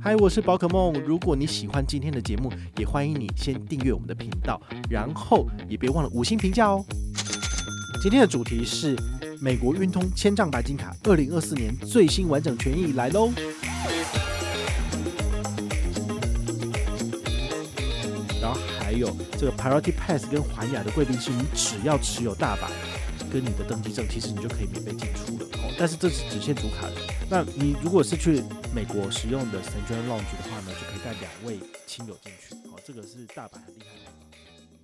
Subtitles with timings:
[0.00, 0.92] 嗨，我是宝可梦。
[1.04, 6.84] 如果你喜欢今天的节目，也欢迎你先订阅我们的频道，然后也别忘了五星评价哦。
[8.00, 8.96] 今天的主题是
[9.40, 13.32] 美国运通千丈白金卡二零二四年最新完整权益来喽。
[18.40, 22.70] 然后还有这个 Priority Pass 跟环亚的贵宾室，你只要持有大白
[23.32, 25.74] 跟你的登机证，其实你就可以免费进出了哦。
[25.76, 27.17] 但是这是只限主卡的。
[27.30, 28.42] 那你如果是去
[28.74, 32.54] 美国使用的 Centurion Lounge 的话呢，就可以带两位亲友进去。
[32.70, 34.38] 好，这个是大阪很厉害的。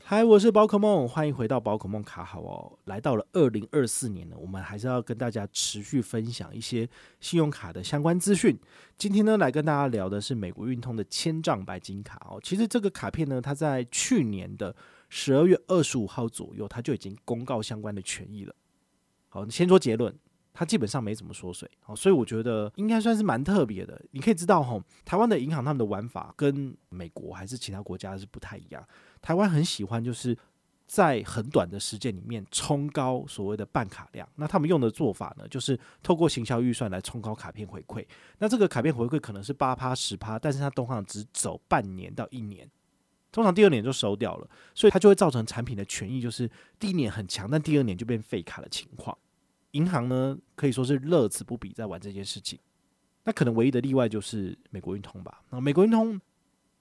[0.04, 2.78] 嗨，我是宝可梦，欢迎回到宝可梦卡好哦。
[2.84, 6.86] 来到了二零二四年呢，我们还是要跟大家持续分享一些
[7.18, 8.54] 信用卡的相关资讯。
[8.98, 12.38] 今天呢，来跟大家聊的是美国运通的千丈白金卡哦。
[12.42, 14.76] 其实这个卡片呢，它在去年的
[15.08, 18.54] 十二月二十五号左右，它就已经公告相关的权益了。
[19.30, 20.14] 好，先说结论。
[20.56, 24.00] 它基本上没怎么缩水，所以我觉得应该算是蛮特别的。
[24.12, 28.86] 你可以知道，吼，台湾的银行他们的玩法跟美国还是其他国家是不太一样。
[29.20, 30.36] 台湾很喜欢就是
[30.86, 38.06] 在很短的时间里面冲高所谓的办卡量，那他们用的做法呢，就是透过行销预算来冲高卡片回馈。
[38.38, 42.70] 那这个卡片回馈可能是八趴十趴，但是它通常只走半年到一年，
[43.32, 49.18] 通常第二年就收掉了，所以它就会造成产品的权益就是第一年很强，但第二年就变废卡的情况。
[49.74, 52.58] 银行呢，可以说是乐此不疲在玩这件事情。
[53.24, 55.42] 那可能唯一的例外就是美国运通吧。
[55.50, 56.20] 那美国运通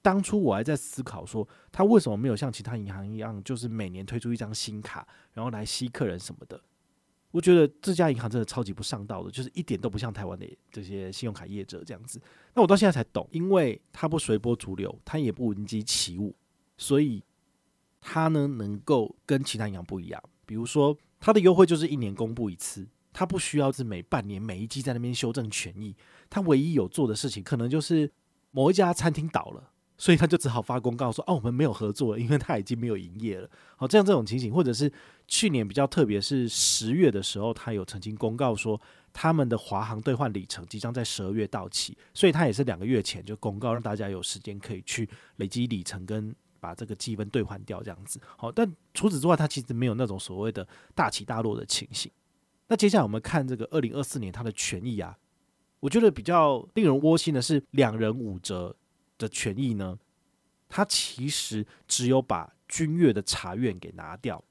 [0.02, 6.62] 当初我还在思考说，他为什么没有像其他银行一样，就是每年推出一张新卡，然后来吸客人什么的。
[7.32, 12.22] 我觉得这家银行真的超级不上道的，就是一点都不像台湾的这些信用卡业者这样子。
[12.54, 16.36] 那我到现在才懂，因为他不随波逐流，他也不闻鸡起舞，
[16.78, 17.24] 所以
[18.00, 20.24] 他呢能够跟其他银行不一样。
[20.46, 20.96] 比如说。
[21.26, 25.96] 它的优惠就是一年公布一次，它不需要是每半年每一季在那边修正权益。
[26.30, 28.12] 它唯一有做的事情，可能就是
[28.52, 34.92] 某一家餐厅倒了，所以他就只好发公告说：“哦，我们没有合作了，因为他已经没有营业了。”好，这样这种情形，或者是
[35.26, 38.82] 去年比较特别，是十月的时候，他有曾经公告说
[39.14, 46.36] 他们的华航兑换里程即将在十二月到期，所以他也是两个月前就公告，让大家有时间可以去累积里程跟。
[46.64, 48.50] 把这个积分兑换掉，这样子好。
[48.50, 50.66] 但除此之外，它其实没有那种所谓的
[50.96, 52.10] 大起大落的情形。
[52.70, 55.18] 那接下来我们看这个二零二四年它的权益啊，
[55.82, 58.74] 我觉得比较令人窝心的是两人五折
[59.18, 60.00] 的权益呢，
[60.70, 64.42] 它其实只有把君悦的茶苑给拿掉。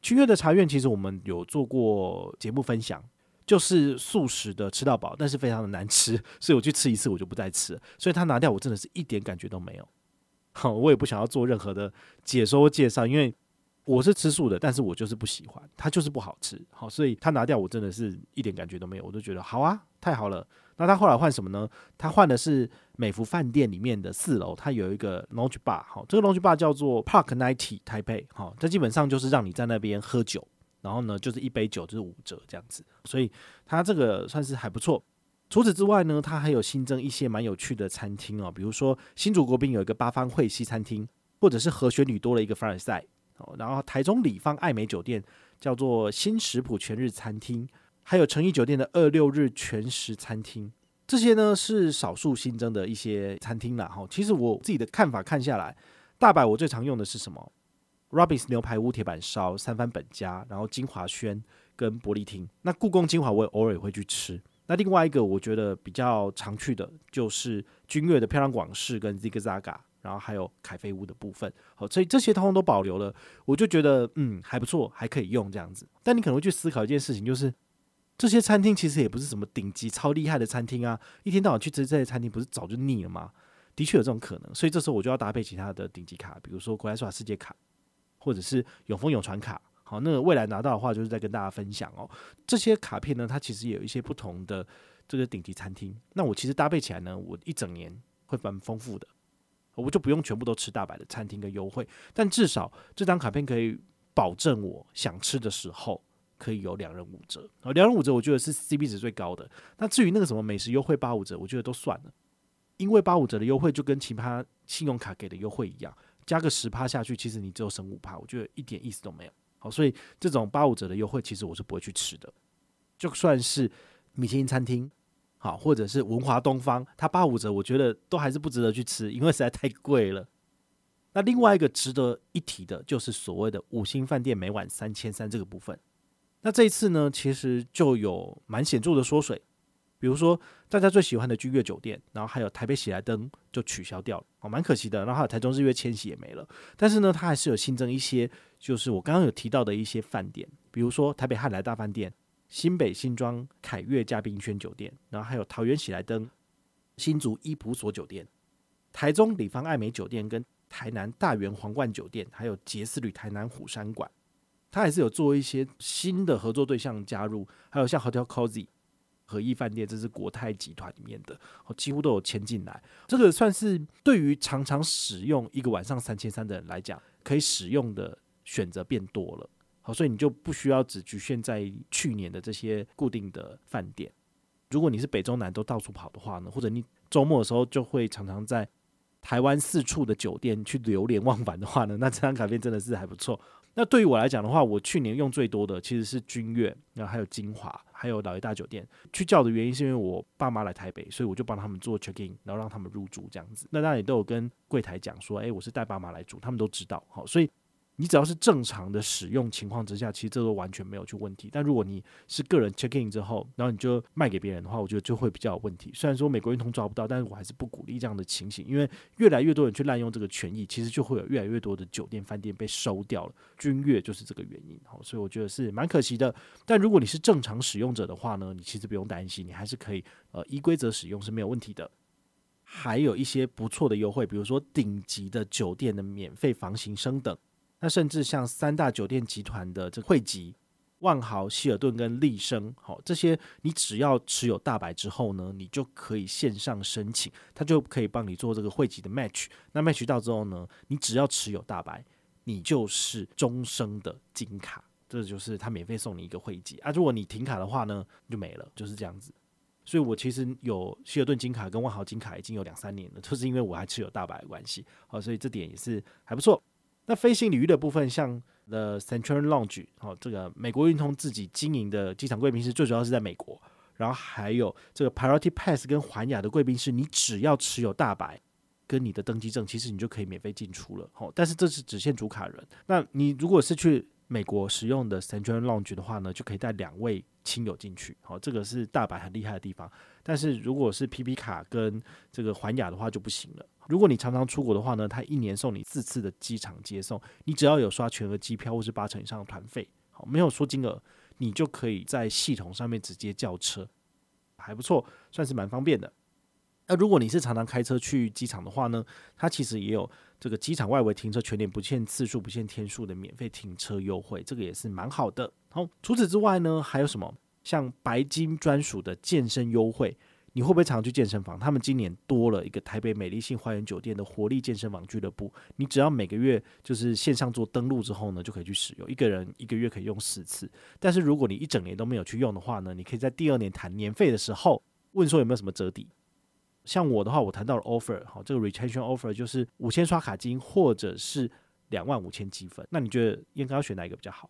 [0.00, 3.02] 君悦的茶苑其实我们有做过节目分享，
[3.44, 7.78] 就是素食的吃到饱，但是非常的难吃，所以我去吃一次我就不再吃。
[7.98, 9.88] 所以它拿掉，我真的是一点感觉都没有。
[10.58, 11.92] 好，我也不想要做任何的
[12.24, 13.32] 解说介绍，因为
[13.84, 16.60] 我是吃素的，但是我就是不喜欢，它就是不好吃。
[16.72, 20.44] 好，所以它拿掉，我真的是一点感觉都没有，我都觉得好啊，太好了。
[20.76, 21.68] 那他后来换什么呢？
[21.96, 25.84] 他换的是美福饭店里面的四楼，它有一个 Lounge Bar。
[25.86, 28.26] 好，这个 Lounge Bar 叫做 Park Ninety Taipei。
[28.34, 30.44] 好，它基本上就是让你在那边喝酒，
[30.80, 33.30] 然后呢，就是一杯酒就是五折这样子，所以
[33.64, 35.00] 它这个算是还不错。
[35.50, 41.08] 除此之外呢，它还有新增一些蛮有趣的餐厅哦，比如说新竹国宾有一个八方会西餐厅，
[41.40, 43.02] 或者是和弦旅多了一个凡尔赛
[43.38, 45.22] 哦，然后台中里方爱美酒店
[45.58, 47.66] 叫做新食谱全日餐厅，
[48.02, 50.70] 还有诚意酒店的二六日全食餐厅，
[51.06, 53.86] 这些呢是少数新增的一些餐厅啦。
[53.86, 54.06] 哈。
[54.10, 55.74] 其实我自己的看法看下来，
[56.18, 57.52] 大白我最常用的是什么
[58.10, 61.42] ？Robins 牛排屋铁板烧、三番本家，然后金华轩
[61.74, 62.46] 跟伯利厅。
[62.60, 64.38] 那故宫金华我也偶尔也会去吃。
[64.68, 73.12] 那另外一个我觉得比较常去的就是君悦的漂亮广式跟 Zigzaga，然后还有凯菲屋的部分，好，所以这些通通都保留了，
[73.46, 75.88] 我就觉得嗯还不错，还可以用这样子。
[76.02, 77.52] 但你可能会去思考一件事情，就是
[78.16, 83.32] 这些餐厅其实也不是什么顶级超厉害的餐厅啊，一天到晚去吃这些餐厅，不是早就腻了吗？
[83.74, 87.56] 的确有这种可能，所以这时候我就要搭配其他的顶级卡，比如说国泰世华世界卡，
[88.18, 89.60] 或者是永丰永传卡。
[89.88, 92.08] 好，那个未来拿到的话，就是再跟大家分享哦。
[92.46, 94.66] 这些卡片呢，它其实也有一些不同的
[95.08, 95.98] 这个顶级餐厅。
[96.12, 99.08] 那我其实搭配起来呢，我一整年会蛮丰富的，
[99.74, 103.80] 我就不用全部都吃大白的餐厅的优惠，但至少这张卡片可以
[104.12, 106.04] 保证我想吃的时候
[106.36, 107.48] 可以有两人五折。
[107.62, 109.50] 哦，两人五折，我觉得是 CP 值最高的。
[109.78, 112.12] 那至于那个什么美食优惠八五折，我觉得都算了，
[112.76, 115.96] 因为八五折的优惠就跟其他信用卡给的优惠一样，
[116.26, 119.32] 加个十趴下去，其实你只有省五趴，我觉得一点意思都没有。
[119.58, 122.32] 好，所以这种八五折的优惠，其实我是不会去吃的。
[122.96, 123.70] 就算是
[124.14, 124.90] 米其林餐厅，
[125.36, 130.28] 好，或者是文华东方，它八五折，我觉得都还是不值得去吃，因为实在太贵了。
[131.12, 135.78] 那另外一个值得一提的，就是所谓的五星饭店每晚三千三这个部分。
[136.42, 139.42] 那这一次呢，其实就有蛮显著的缩水。
[139.98, 145.00] 比如说大家最喜欢的君悦酒店，然后还有台北喜来登就取消掉了，哦，蛮可惜的。
[145.00, 152.12] 然后还有台中日月千禧也没了，但是呢，它还是有新增一些，就是我刚刚有提到的一些饭店，比如说台北汉来大饭店、
[152.48, 156.30] 新北新庄凯悦嘉宾轩酒店，然后还有桃园喜来登、
[156.96, 158.26] 新竹伊普所酒店、
[158.92, 164.08] 台中里方爱美酒店跟台南大园皇冠酒店，还有杰斯旅台南虎山馆，
[164.70, 168.68] 它还是有做一些新的合作对象加入，还有像 Hotel Cozy。
[169.30, 171.38] 和义饭店，这是国泰集团里面的，
[171.76, 172.82] 几乎都有签进来。
[173.06, 178.16] 这个算是对于常常使用一个晚上三千三的人来讲，可以使用的
[178.46, 179.50] 选择变多了。
[179.82, 184.10] 好，所以你就不需要只局限在去年的这些固定的饭店。
[184.70, 188.66] 如果你是北中南都到处跑的话呢，或者你周末的时候就会常常在
[189.20, 193.38] 台湾四处的酒店去流连忘返的话呢，那这张卡片真的是还不错。
[193.78, 198.84] 那对于我来讲的话，我去年用最多的其实是君悦，然后还有金华，还有老爷大酒店。
[199.12, 203.68] 去叫的原因是因为我爸妈来台北，所以我就帮他们做 check in，然后让他们入住这样子。
[203.70, 207.00] 那当然也都有跟柜台讲说，诶，我是带爸妈来住，他们都知道。
[207.08, 207.48] 好，所以。
[208.00, 211.48] 你只要是正常的使用情况之下，其实这都完全没有去问题。
[211.52, 215.90] 但如果你是个人 check in 之后，然后你就卖给别人的话，我觉得就会比较有问题。
[215.92, 223.32] 虽然说美国运通抓不到，但是我还是不鼓励这样的情形，因为越来越多人去滥用这个权益，其实就会有越来越多的酒店饭店被收掉了。
[223.58, 226.32] 君悦就是这个原因，好，所以我觉得是蛮可惜的。
[226.64, 231.90] 但如果你是正常使用者的话呢，你其实不用担心，你还是可以呃依规则使用是没有问题的。
[232.62, 237.36] 还有一些不错的优惠，比如说顶级的酒店的免费房型升等。
[237.80, 240.54] 那甚至像三大酒店集团的这汇集、
[241.00, 249.46] 万豪、希尔顿跟丽笙，好，这些你只要持有大白之后呢，你就可以线上申请，他就可以帮你做这个汇集的 match。
[249.72, 252.04] 那 match 到之后呢，你只要持有大白，
[252.44, 256.90] 你就是终生的金卡，这就是他免费送你一个汇集啊。
[256.90, 259.32] 如果你停卡的话呢，就没了，就是这样子。
[259.84, 266.60] 所以我其实有希尔顿金卡跟万豪金卡已经有两三年了，就是因为我还持有大白的关系，好，所以这点也是还不错。
[267.08, 273.60] 那飞行领域的部分，像 The Central Lounge，哦，这个美国运通自己经营的机场贵宾室，最主要是在美国。
[273.96, 278.40] 然后还有这个 Priority Pass 跟环亚的贵宾室，你只要持有大白
[278.86, 281.10] 跟你的登机证，其实你就可以免费进出了。
[281.16, 282.68] 哦，但是这是只限主卡人。
[282.86, 288.16] 那你如果是去美国使用的 Centurion Lounge 的话呢，就可以带两位亲友进去。
[288.22, 289.90] 好，这个是大白很厉害的地方。
[290.22, 293.66] 但是如果是 PP 卡跟这个环亚的话就不行了。
[293.88, 301.02] 如果你常常出国的话呢，他一年送你四次的机场接送，你只要有刷全额机票或是八成以上的团费，好，没有说金额，
[301.38, 303.88] 你就可以在系统上面直接叫车，
[304.58, 305.02] 还不错，
[305.32, 306.12] 算是蛮方便的。
[306.86, 309.02] 那如果你是常常开车去机场的话呢，
[309.36, 310.10] 它其实也有
[310.40, 315.52] 这个机场外围停车全年不限次数、不限天数的免费停车优惠，这个也是蛮好的。
[315.70, 317.34] 好，除此之外呢，还有什么？
[317.64, 320.16] 像白金专属的健身优惠。
[320.54, 321.56] 你会不会常去健身房？
[321.56, 325.52] 他们今年多了一个台北美丽信花园酒店的活力健身房俱乐部。
[325.76, 329.08] 你只要每个月就是线上做登录之后呢，就可以去使用。
[329.08, 330.68] 一个人一个月可以用四次。
[330.98, 334.82] 但是如果你一整年都没有去用的话呢，你可以在第二年谈年费的时候
[335.12, 336.08] 问说有没有什么折抵。
[336.88, 341.50] 像我的话，我谈到了 offer，好，这个 retention offer 就是五千刷卡金或者是
[341.90, 342.86] 两万五千积分。
[342.88, 344.48] 那你觉得应该要选哪一个比较好？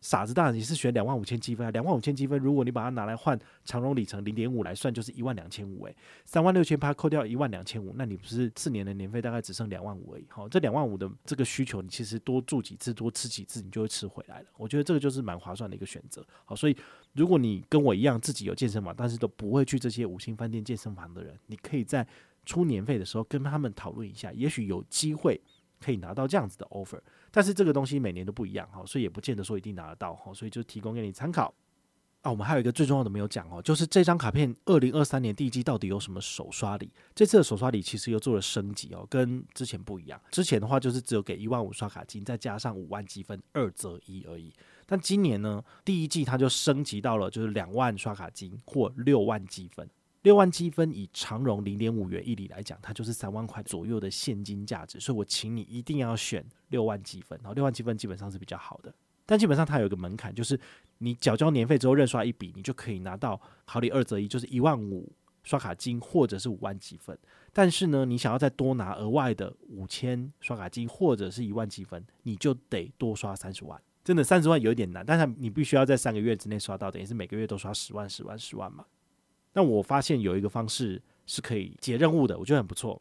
[0.00, 10.26] 傻子当然也是选两万五千积分啊，两万五千积分，如果你把它拿来换长荣里程零点五来算，就是一万两千五诶，三万六千八扣掉一万两千五，那你不是四年的年费大概只剩两万五而已。
[10.28, 14.46] 好，这两万五的这个需求，你其实多住几次，多吃几次，你就会吃回来了。
[14.56, 16.26] 我觉得这个就是蛮划算的一个选择。
[16.44, 16.76] 好，所以
[17.14, 22.06] 如果你跟我一样自己有健身房，但是都不会去这些五星饭店健身房的人，你可以在
[22.44, 25.40] 出年费的时候跟他们讨论一下，也许有机会。
[25.84, 27.00] 可以拿到这样子的 offer，
[27.32, 31.52] 但是这个东西每年都不一样哈，所以也不见得说一定拿得到哈，所以就提供给你参考。
[32.20, 36.88] 啊，我们还有一个最重要的没有讲哦，就是这张卡片二零二三年第一季到底有什么首刷礼？
[37.16, 40.22] 这次的首刷礼其实又做了升级哦，跟之前不一样。
[40.30, 44.52] 之前的话就是只有给一万五刷卡金，再加上五万积分，二折一而已。
[44.86, 49.88] 但今年呢，第一季它就升级到了就是两万刷卡金或六万积分。
[50.22, 57.36] 六万积分以长荣零点五元一里来讲，它就是三万块左右的现金价值，所以我请你一定要选六万积分。
[57.42, 58.94] 然后六万积分基本上是比较好的，
[59.26, 60.58] 但基本上它有一个门槛，就是
[60.98, 65.10] 你缴交年费之后认刷一笔，你就可以拿到好礼二折一，就是一万五
[65.42, 67.18] 刷卡金或者是五万积分。
[67.52, 73.82] 但是呢，你想要再多拿额外的五千刷卡金或者是一万积分，你就得多刷三十万。
[74.04, 78.84] 真的三十万有点难，但是你必须要在三个月之内刷到，等于是每个月都刷十万、十万、十万嘛。
[79.52, 83.00] 那我发现有一个方式是可以解任务的，我觉得很不错。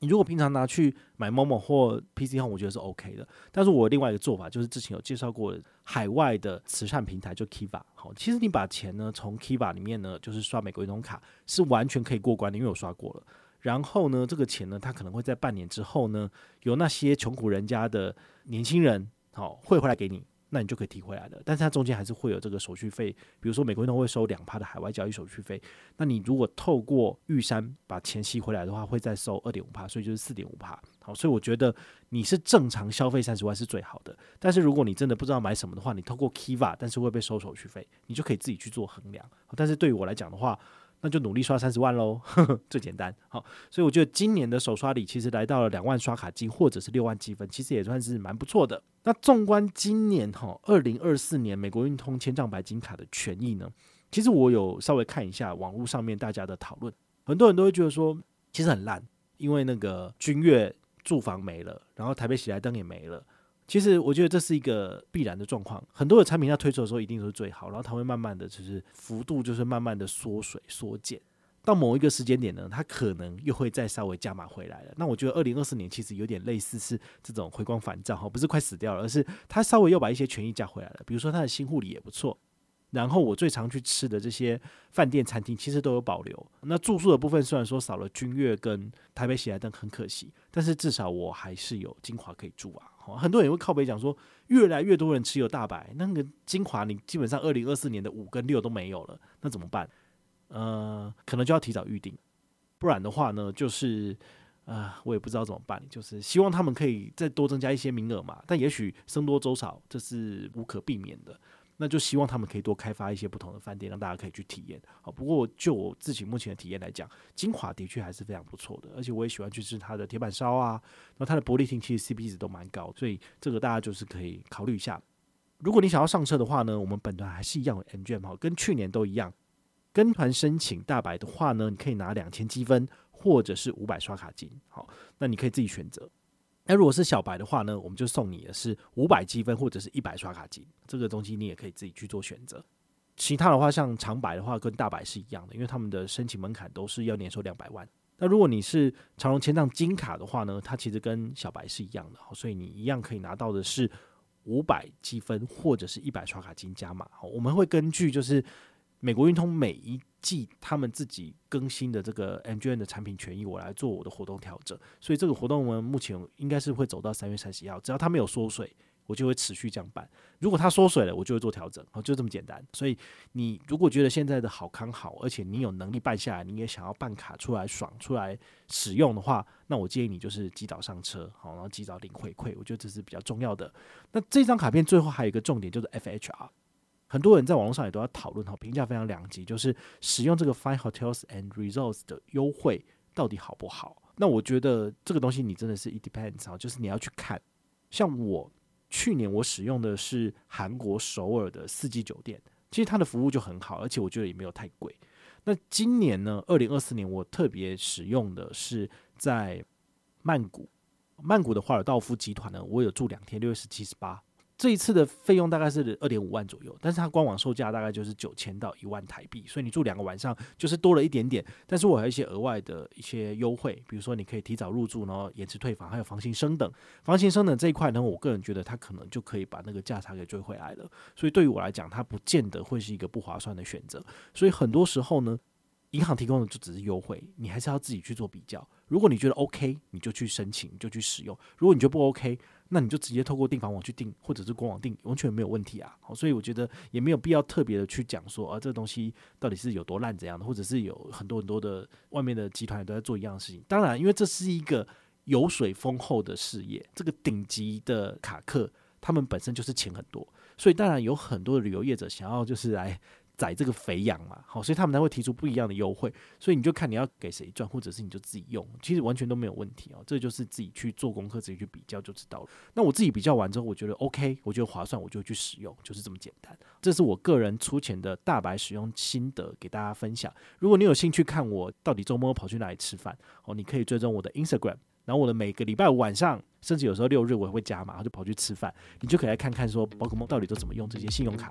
[0.00, 3.26] 你如果平常拿去买 Momo 或 PC Home，我觉得是 OK 的。
[3.50, 7.80] 但是我另外一个做法就是之前有介绍过海外的慈善平台，就 Kiva。
[7.94, 13.22] 好，其实你把钱呢从 Kiva 里面呢，就是刷美国运通卡是完全可以过关的，因为我刷过了。
[13.60, 16.30] 然后呢，这个钱呢，它可能会在半年之后呢，
[16.62, 18.14] 由那些穷苦人家的
[18.44, 20.26] 年轻人好汇回来给你。
[20.50, 25.60] 那你就可以提回来了，但是它中间还是会有这个手续费，比如说美国运通会收两趴的海外交易手续费，
[25.98, 30.80] 那你如果透过玉山把钱吸回来的话，会再收二点五趴，所以就是四点五趴。
[31.00, 31.74] 好，所以我觉得
[32.08, 39.22] 你是正常消费三十万是最好的，但是如果你真的不知道买什么的话，你透过 Kiva，但是会被收手续费，你就可以自己去做衡量。
[39.54, 40.58] 但是对于我来讲的话，
[41.00, 42.20] 那就努力刷三十万喽，
[42.68, 43.14] 最简单。
[43.28, 48.82] 好，所以我觉得今年的首刷礼其实来到了两万刷卡金，或者是六万积分，其实也算是蛮不错的。
[49.04, 53.70] 那纵观今年哈，二零二四年美国运通千帐白金卡的权益呢，
[54.10, 56.92] 其实我有稍微看一下网络上面大家的讨论，
[57.24, 58.16] 很多人都会觉得说
[58.52, 59.02] 其实很烂，
[59.36, 60.74] 因为那个君悦
[61.04, 63.24] 住房没了，然后台北喜来登也没了。
[63.68, 71.20] 其实我觉得这是一个必然的状况，很多的产品在推出的时候一定都是最好，然后它会慢慢的就是幅度就是慢慢的缩水缩减，
[71.62, 74.94] 到某一个时间点呢，它可能又会再稍微加码回来了。
[74.96, 82.38] 那我觉得二零二四年其实有点类似是这种回光返照哈，不是快死掉了，而是它稍微又把一些权益加回来了，比如说它的新护理也不错。
[82.90, 84.58] 然后我最常去吃的这些
[84.92, 86.46] 饭店餐厅其实都有保留。
[86.62, 92.88] 那住宿的部分虽然说少了君悦跟台北喜来登很可惜，但是至少我还是有精华可以住啊。
[93.16, 94.16] 很多人也会靠北讲说，
[94.48, 99.88] 越来越多人持有大白，那个精华你基本上二零二四年的五跟六都没有了，那怎么办？
[100.48, 102.16] 呃，可能就要提早预定，
[102.78, 104.16] 不然的话呢，就是
[104.64, 108.42] 啊，我也不知道怎么办，就是希望他们可以再多增加一些名额嘛。
[108.46, 111.38] 但也许僧多粥少，这是无可避免的。
[111.80, 114.78] 那就希望他们可以多开发一些不同的饭店，让大家可以去体验。
[115.00, 120.82] 好，不过就我自己目前的体验来讲，晶华的确还是非常不错的，而且我也喜欢去吃它的铁板烧啊。
[121.16, 125.00] 那它的玻璃厅其实 CP 值都蛮高，所以这个大家就是可以考虑一下。
[125.58, 129.32] 如果你想要上车的话呢，我们本团还是一样有 MGM 哈，跟去年都一样。
[129.92, 134.50] 跟团申请大白的话呢，你可以拿两千积分或者是五百刷卡金。
[134.68, 136.08] 好，那你可以自己选择。
[136.68, 142.62] 那如果是小白的话呢，我们就送你的是五百积分或者是一百刷卡金，这个东西你也可以自己去做选择。
[143.16, 147.88] 其他的话，像长白的话跟大白是一样的，因为他们的申请门槛都是要年收两百万。
[148.18, 153.90] 那如果你是长荣千账金卡的话呢，它其实跟小白是一样的，所以你一样可以拿到的是
[154.44, 157.08] 五百积分或者是一百刷卡金加码。
[157.22, 158.44] 我们会根据就是。
[159.00, 164.76] 美国运通每一季他们自己更新的这个 MGM 的产品权益，我来做我的活动调整。
[165.00, 167.78] 所以这个活动呢，目前应该是会走到三月三十一号。
[167.78, 168.74] 只要它没有缩水，
[169.06, 170.08] 我就会持续这样办。
[170.40, 171.84] 如果它缩水了，我就会做调整。
[171.92, 172.60] 好，就这么简单。
[172.72, 172.98] 所以
[173.32, 178.36] 你如果觉得现在的好康好，而且你有能力办下来，你也想要办卡出来爽出来
[178.68, 182.52] 使用的话，那我建议你就是及早上车，好，然后及早领回馈。
[182.58, 183.72] 我觉得这是比较重要的。
[184.10, 186.48] 那这张卡片最后还有一个重点就是 FHR。
[187.08, 192.84] 很多人在网络上也都要讨论哈，评价非常两极，就是使用这个 Fine Hotels and Resorts 的优惠
[193.14, 194.02] 到底好不好？
[194.16, 197.40] 那我觉得这个东西你真的是 it depends 啊，就是你要去看。
[197.90, 198.50] 像我
[198.90, 204.94] 去年我使用的是韩国首尔的四季酒店，其实它的服务就很好，而且我觉得也没有太贵。
[205.44, 209.64] 那今年呢，二零二四年我特别使用的是在
[210.22, 210.68] 曼谷，
[211.22, 214.22] 曼谷的华尔道夫集团呢，我有住两天，六月十七、十八。
[214.58, 221.44] 这一次的费用大概是二点五万左右，但是它官网售价大概就是九千到一万台币，所以你住两个晚上就是多了一点点。
[221.64, 226.68] 但是我还有一些额外的一些优惠，比如说你可以提早入住，然后延迟退房，还有房型升等。
[227.04, 230.90] 房型升等这一块呢，我个人觉得它可能就可以把那个价差给追回来了。
[231.14, 234.04] 所以对于我来讲，它不见得会是一个不划算的选择。
[234.34, 235.38] 所以很多时候呢，
[235.92, 238.66] 银行提供的就只是优惠，你还是要自己去做比较。
[238.88, 245.96] 如果你觉得 OK，你就去申请，就去使用；如果你觉得不 OK，那你就直接透过订房网去订，或者是官网订，完全没有问题啊。
[246.14, 253.64] 所以我觉得也没有必要特别的去讲说啊，这个东西到底是有多烂怎样的，或者是有很多很多的外面的集团都在做一样的事情。
[253.66, 254.86] 当然，因为这是一个
[255.24, 260.26] 油水丰厚的事业，这个顶级的卡客他们本身就是钱很多，
[260.58, 263.00] 所以当然有很多的旅游业者想要就是来。
[263.38, 270.02] 宰这个肥羊嘛，好，所以他们才会提出不一样的优惠，所以你就看你要给谁赚，或者是你就自己用，其实完全都没有问题哦。
[270.04, 272.48] 这就是自己去做功课，自己去比较就知道了。
[272.74, 276.58] 那我自己比较完之后，我觉得 OK，我觉得划算，我就去使用，就是这么简单。
[276.82, 280.34] 这是我个人出钱的大白使用心得，给大家分享。
[280.58, 284.76] 如果你有兴趣看我到底周末跑去哪里吃饭，哦，你可以追踪我的 Instagram。
[285.04, 291.50] 然后我的每个礼拜晚上，甚至有时候六日我也会加码，然后就跑去吃饭，你就可以来看看说宝可梦到底都怎么用这些信用卡。